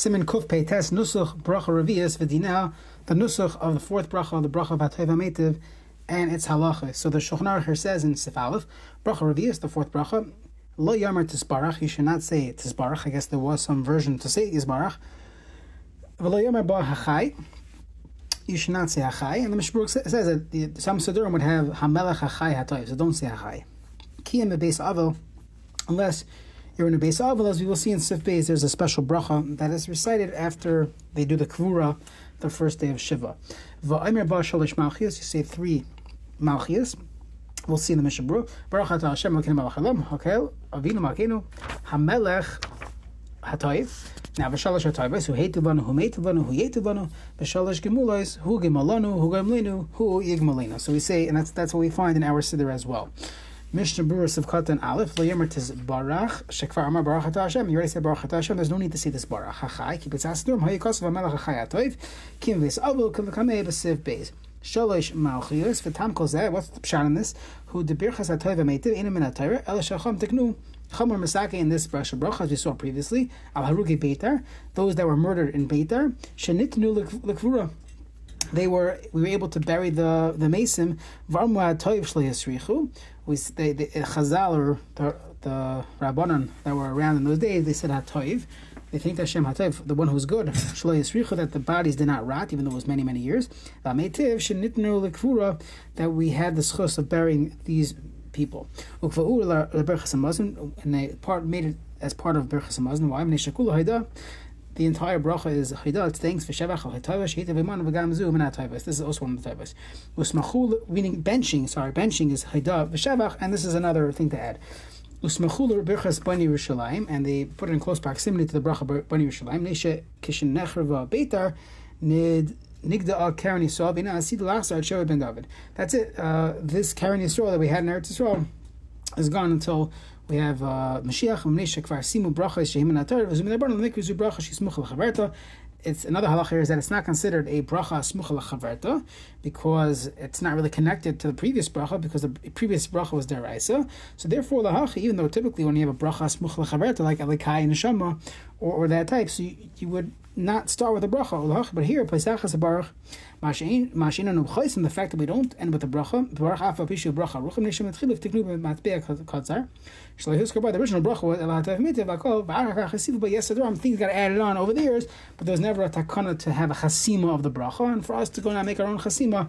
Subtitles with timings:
[0.00, 2.72] Simin Kuf Peites Nusuch Bracha Revius V'Dina,
[3.04, 5.60] the Nusuch of the fourth bracha, the bracha of Hatayv Ametiv,
[6.08, 6.94] and its halacha.
[6.94, 8.66] So the Shulchan Aruch here says in Sif Aleph,
[9.04, 10.32] Bracha Revius, the fourth bracha,
[10.78, 13.06] Lo Yamar Tisbarach, you should not say Tisbarach.
[13.06, 14.96] I guess there was some version to say Tisbarach.
[16.18, 17.34] V'Lo Yamar Ba Hachai,
[18.46, 19.44] you should not say Hachai.
[19.44, 23.12] And the Mishbruk says that the, some Siddurim would have Hamelech Hachai Hatayv, so don't
[23.12, 23.64] say Hachai.
[24.22, 25.14] Kiyam Beis Avil,
[25.88, 26.24] unless
[26.80, 29.04] you're in a Beis Avil, as we will see in Sif Beis, there's a special
[29.04, 32.00] bracha that is recited after they do the Kvura,
[32.40, 33.36] the first day of Shiva.
[33.86, 35.84] Va'aymer Ba Shalish Malchias, you say three
[36.40, 36.96] Malchias.
[37.68, 38.48] We'll see in the Mishnah Berurah.
[38.70, 41.44] Baruch atah Hashem Malkeinu Melech Halam, Hakel, Avinu Malkeinu,
[41.88, 42.64] Hamelech
[43.42, 44.08] Hatayv.
[44.38, 48.58] Now, v'shalosh hatayvos, hu heitu lanu, hu meitu lanu, hu yetu lanu, v'shalosh gemulos, hu
[48.58, 50.80] gemalanu, hu gemlinu, hu yigmalina.
[50.80, 53.12] So we say, and that's that's what we find in our siddur as well.
[53.72, 57.68] Mishnah Berurah of Katan Aleph, Layemer tis Barach, Shekvar Amar Barach Hashem.
[57.68, 58.56] You already said Barach Hashem.
[58.56, 59.52] There's no need to say this Barach.
[59.52, 60.60] Hachai, it asnum.
[60.62, 61.96] Hayikosav Amelach Hachai Atoiv,
[62.40, 64.32] Kim Vis Avul, Kim Kamei B'Siv Beis.
[64.60, 66.50] Shalosh Malchios, V'tam Kol Zeh.
[66.50, 67.32] What's the pshat in this?
[67.66, 70.56] Who debirchas Atoiv Ameitiv, Ina Min Atayra, El Shacham Teknu.
[70.92, 74.42] Chamor Masake in this Brasha Bracha, as we saw previously, Al Harugi Beitar,
[74.74, 77.70] those that were murdered in Beitar, Shenitnu Lekvura.
[78.52, 80.98] They were we were able to bury the the mason.
[81.30, 82.88] Varmu Atoiv Shleisrichu.
[83.26, 87.72] We the uh, Chazal or the the Rabbanon that were around in those days, they
[87.72, 88.46] said Hatoiv.
[88.90, 92.52] They think that Hashem Hatoiv, the one who's good, that the bodies did not rot,
[92.52, 93.48] even though it was many, many years.
[93.84, 94.08] That we
[96.30, 97.94] had the schus of burying these
[98.32, 98.66] people.
[99.00, 103.08] And they part made it as part of Berchas Hamazon.
[103.08, 103.22] Why?
[104.76, 106.14] The entire bracha is chayda.
[106.16, 108.30] Thanks for shevach al chaytayva sheita v'man v'gam zu.
[108.68, 109.74] This is also one of the tayvas.
[110.16, 111.68] Usmachul meaning benching.
[111.68, 114.58] Sorry, benching is chayda v'shevach, and this is another thing to add.
[115.22, 119.26] Usmachul berchas bani Yerushalayim, and they put it in close proximity to the bracha bani
[119.26, 119.68] Yerushalayim.
[119.68, 121.54] Neshe kishin nechrva beitar
[122.00, 125.46] nid Nigda al Karen Yisrael b'ina asid last at Sheva ben David.
[125.74, 126.18] That's it.
[126.18, 128.46] Uh, this Karen Yisrael that we had in Eretz Yisrael
[129.18, 129.92] is gone until
[130.30, 134.78] we have uh, Mashiach Umnei Kvar Simu Bracha Shehim Natar V'Zum Nebarno Mikvizu Bracha Shismuch
[134.78, 135.32] L'Chaverta.
[135.82, 139.02] It's another halacha here is that it's not considered a bracha smucha l'chaverta
[139.42, 143.88] because it's not really connected to the previous bracha because the previous bracha was deraisa.
[144.18, 147.18] So therefore, the hachi, even though typically when you have a bracha smucha l'chaverta like
[147.18, 148.20] alikai and neshama
[148.60, 151.68] or, or that type, so you, you would not start with a bracha.
[151.72, 152.86] But here, Pesach is a baruch.
[153.42, 153.90] Mashin
[154.28, 156.34] and and the fact that we don't end with a bracha.
[156.34, 157.42] Baruch bracha.
[157.42, 158.44] Ruchim Etchilif tiknu.
[160.72, 164.82] The original bracha was lakol v'arach but yes there things got added on over the
[164.82, 165.06] years,
[165.36, 168.28] but there's never a takana to have a chasima of the bracha, and for us
[168.30, 169.48] to go and make our own chasima.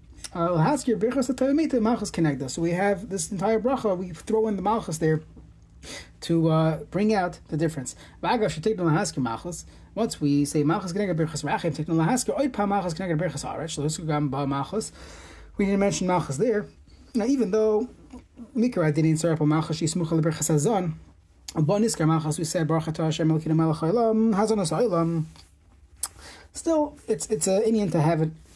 [0.33, 2.49] Lashima?
[2.49, 5.21] So we have this entire bracha, we throw in the malchus there
[6.21, 7.95] to uh, bring out the difference.
[8.21, 13.77] Once we say Malchus Gneged Birchas Rachim, Tiknul Lahasker, Oid Pa Malchus Gneged Birchas Aretz,
[13.77, 14.91] Lohusugam Ba Malchus,
[15.57, 16.65] we didn't mention Malchus there.
[17.13, 17.89] Now, even though
[18.55, 20.93] Mikra didn't answer up Malchus Yismucha Birchas Hazon,
[21.55, 25.25] Bon Niskar Malchus, we said Baruch Atah Hashem Elkina Melech Ha'ilam, Hazon Ha'ilam.
[26.53, 28.29] Still, it's it's an Indian to have it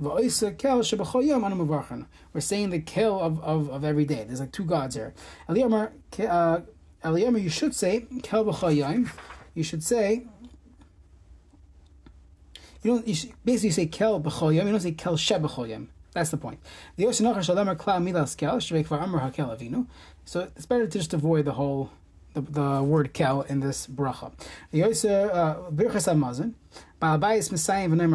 [0.00, 0.30] We're
[2.40, 4.24] saying the kill of, of, of every day.
[4.26, 5.12] There's like two gods here.
[5.48, 5.92] Eliyamar,
[6.28, 6.60] uh,
[7.38, 9.10] you should say kel b'chayim.
[9.54, 10.26] You should say
[12.82, 13.14] you don't you
[13.44, 14.64] basically say kel b'choyim.
[14.64, 15.88] You don't say kel she b'choyim.
[16.12, 16.60] That's the point.
[16.96, 17.04] The.
[20.24, 21.90] So it's better to just avoid the whole
[22.34, 24.32] the, the word kel in this bracha.
[27.02, 27.16] Uh,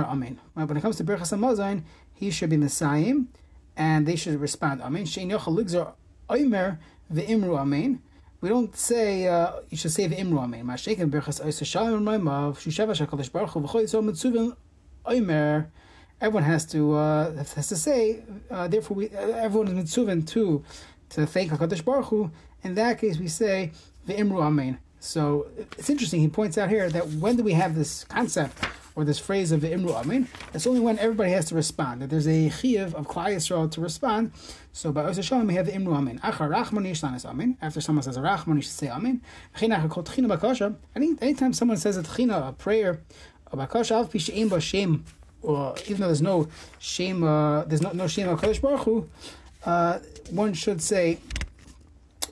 [0.06, 0.40] Amen.
[0.54, 1.84] When it comes to Birchas Hamazon,
[2.14, 3.16] he should be Messiah,
[3.76, 5.06] and they should respond Amen.
[5.06, 5.94] Shein Yochel Ligzor
[6.30, 6.80] Omer
[7.14, 8.02] v'Imru Amen.
[8.42, 10.66] We don't say uh, you should say the Imru Amen.
[10.66, 14.56] Oisa shalom baruch hu mitzuvin
[15.06, 15.68] oimer
[16.22, 18.24] everyone has to uh, has to say.
[18.50, 20.64] Uh, therefore, we everyone is mitzvah to
[21.10, 22.32] to thank Hakadosh Baruch Hu.
[22.66, 23.72] In that case, we say
[24.08, 24.80] the Imru Amen.
[25.00, 25.46] So
[25.78, 26.20] it's interesting.
[26.20, 28.58] He points out here that when do we have this concept
[28.96, 30.28] or this phrase of the Imru Amen?
[30.52, 32.02] It's only when everybody has to respond.
[32.02, 34.32] That there's a chiyuv of Klal Yisrael to respond.
[34.74, 36.20] So by Oz Shalom we have the Imru Amen.
[36.24, 37.58] Achar Amen.
[37.62, 39.22] After someone says a Rachman, you should say Amen.
[40.96, 43.00] Any anytime someone says a tchina, a prayer,
[43.52, 45.06] a bakasha av pisheim ba shem,
[45.44, 46.48] or even though there's no
[46.80, 49.08] shame, uh, there's no no shame of Kadosh Baruch Hu,
[49.66, 50.00] uh,
[50.32, 51.20] one should say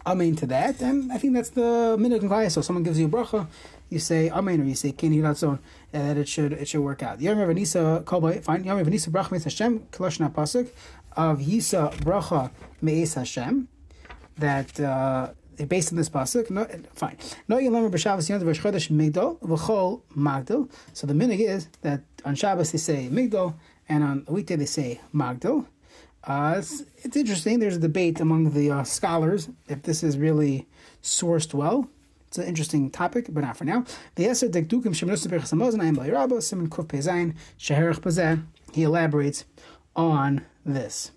[0.05, 3.09] Amen to that, and I think that's the minute in So someone gives you a
[3.09, 3.47] bracha,
[3.89, 5.59] you say Amen or you say Ken Hiratzon,
[5.93, 7.21] and that it should it should work out.
[7.21, 8.65] Yom Vanisa Kolboy, fine.
[8.65, 10.67] Yom Vanisa bracha meis Hashem Koloshna pasuk
[11.15, 12.51] of Yisa bracha
[12.81, 13.69] meis Hashem
[14.37, 14.77] that.
[14.77, 15.29] Uh,
[15.69, 17.15] based on this pasuk, no, fine.
[17.47, 20.69] No yelamer b'Shabbos yom v'shchodesh migdol v'chol magdol.
[20.91, 23.53] So the minig is that on Shabbos they say migdol,
[23.87, 25.67] and on a weekday they say magdol.
[26.25, 27.59] Uh, it's, interesting.
[27.59, 30.67] There's a debate among the uh, scholars if this is really
[31.01, 31.89] sourced well.
[32.27, 33.85] It's an interesting topic, but not for now.
[34.15, 38.43] The Eser Dekdukim Sheminus Berchasamozan Ayim Bayirabo Simon Kuf Pezain Sheherach Pazeh.
[38.71, 39.45] He elaborates
[39.95, 41.11] on this.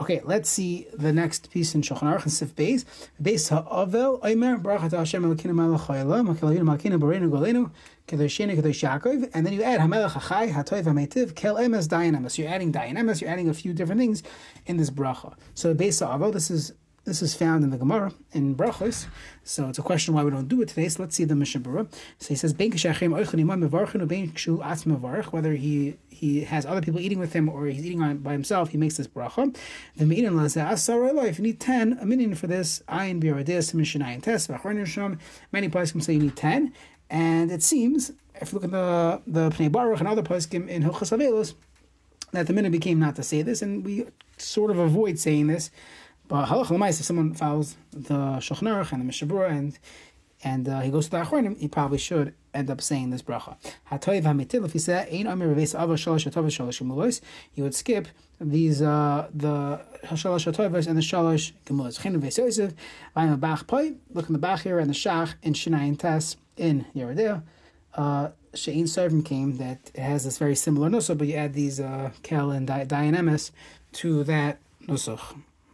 [0.00, 2.84] Okay, let's see the next piece in Shulchan Aruch and Sif Beis.
[3.20, 7.72] Beis Ha'avel Omer Barachat Hashem Elokeinu Melech Ha'olam Hakelavinu Malkeinu Boreinu Golenu
[8.06, 12.38] Kedoshenu Kedosh Yaakov and then you add Hamelech Hachai Hatoiv Hametiv Kel Emes Dayan Emes.
[12.38, 13.20] You're adding Dayan Emes.
[13.20, 14.22] You're adding a few different things
[14.66, 15.34] in this bracha.
[15.54, 16.74] So Beis Ha'avel, this is
[17.08, 19.06] this is found in the Gemara in Brachos,
[19.42, 20.88] so it's a question why we don't do it today.
[20.88, 21.90] So let's see the Mishnah Berurah.
[22.18, 22.52] So he says,
[25.32, 28.70] whether he he has other people eating with him or he's eating on by himself,
[28.70, 29.56] he makes this bracha.
[29.96, 34.50] The meaning if you need ten, a meaning for this, ayin biradis mishnayim test
[35.50, 36.74] Many places say you need ten,
[37.08, 40.82] and it seems if you look at the the Pnei Baruch and other places in
[40.82, 41.54] Hilchas Avelos,
[42.32, 44.06] that the minute became not to say this, and we
[44.36, 45.70] sort of avoid saying this
[46.28, 49.78] but halach l'mais, if someone follows the Shulchan and the Mishabura and
[50.44, 53.56] and uh, he goes to the Achronim, he probably should end up saying this bracha.
[53.90, 57.20] Hatoiv hamitil, if he said ein amir reves ava shalosh atavas shalosh gemulos,
[57.54, 58.06] you would skip
[58.40, 62.00] these uh, the shalosh atavas and the shalosh gemulos.
[62.00, 62.72] Chen reves yosef,
[63.16, 63.94] vayim bach poi.
[64.12, 67.42] Look in the bach here and the shach in Shinayin Tes in Yoreh Deah.
[67.94, 72.10] Uh, Shein Sarvim came that has this very similar nusach, but you add these uh,
[72.22, 73.50] kel and Dayan
[73.92, 75.36] to that nusach.